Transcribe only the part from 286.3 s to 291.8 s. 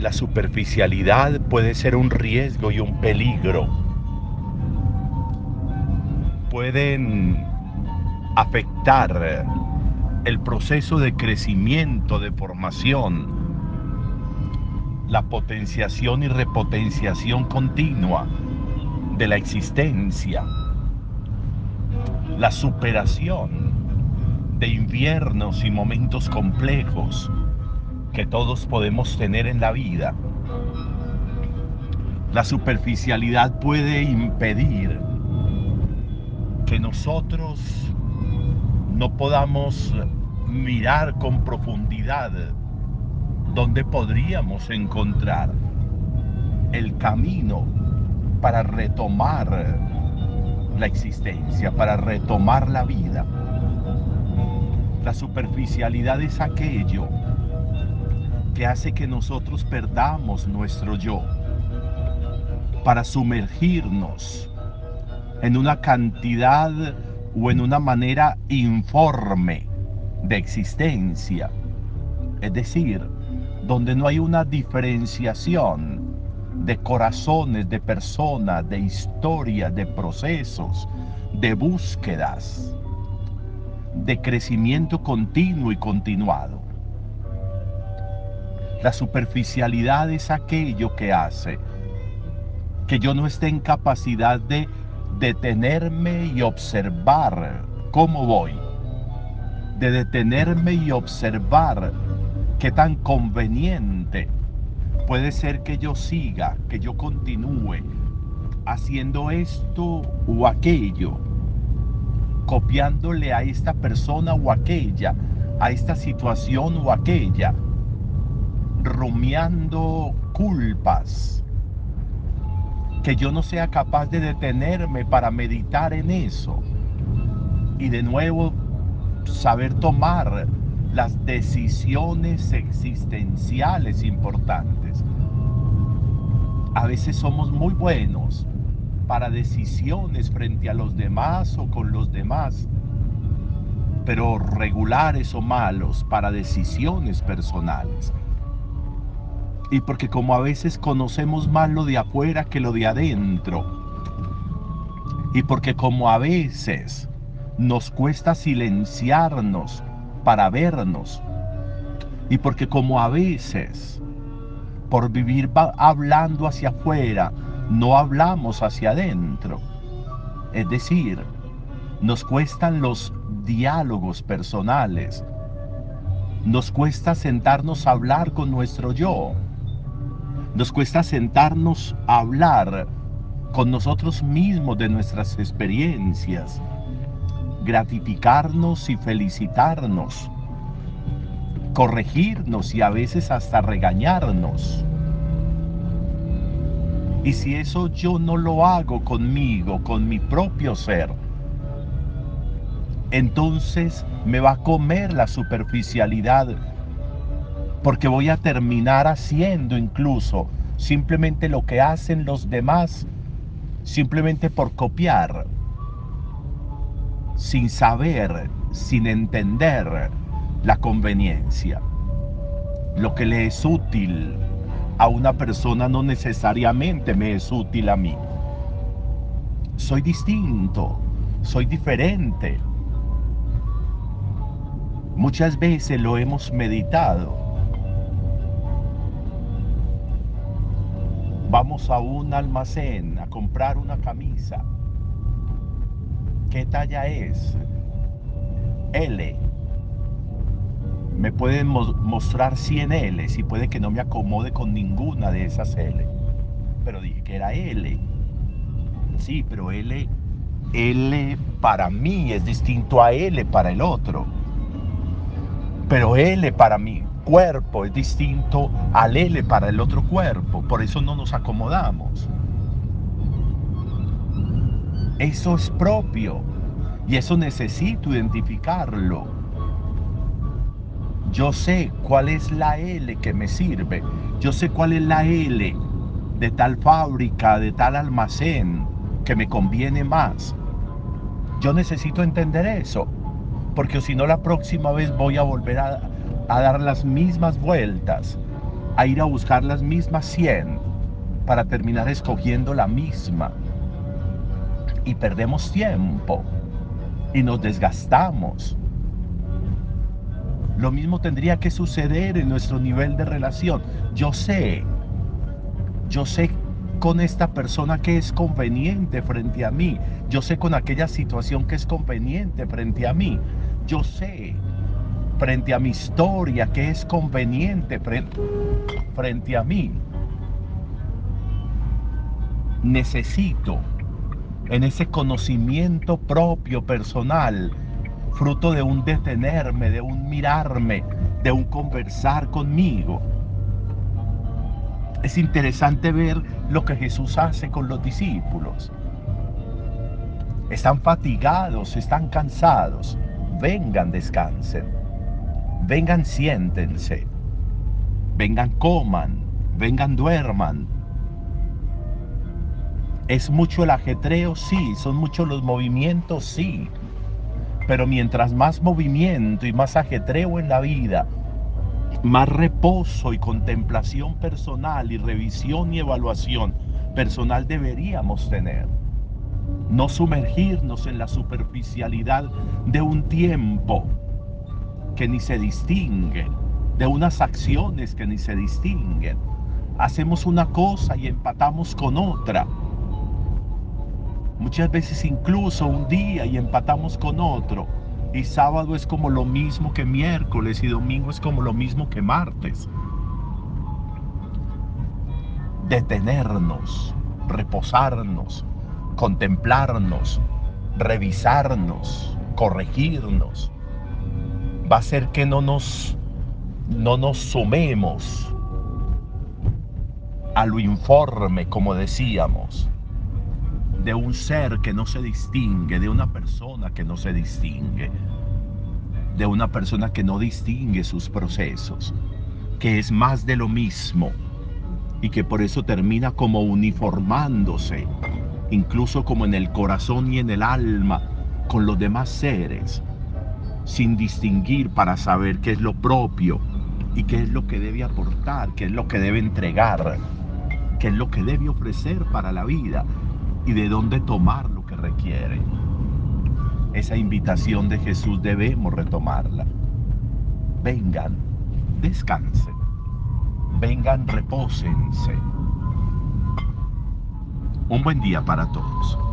de tal fábrica, de tal almacén que me conviene más. Yo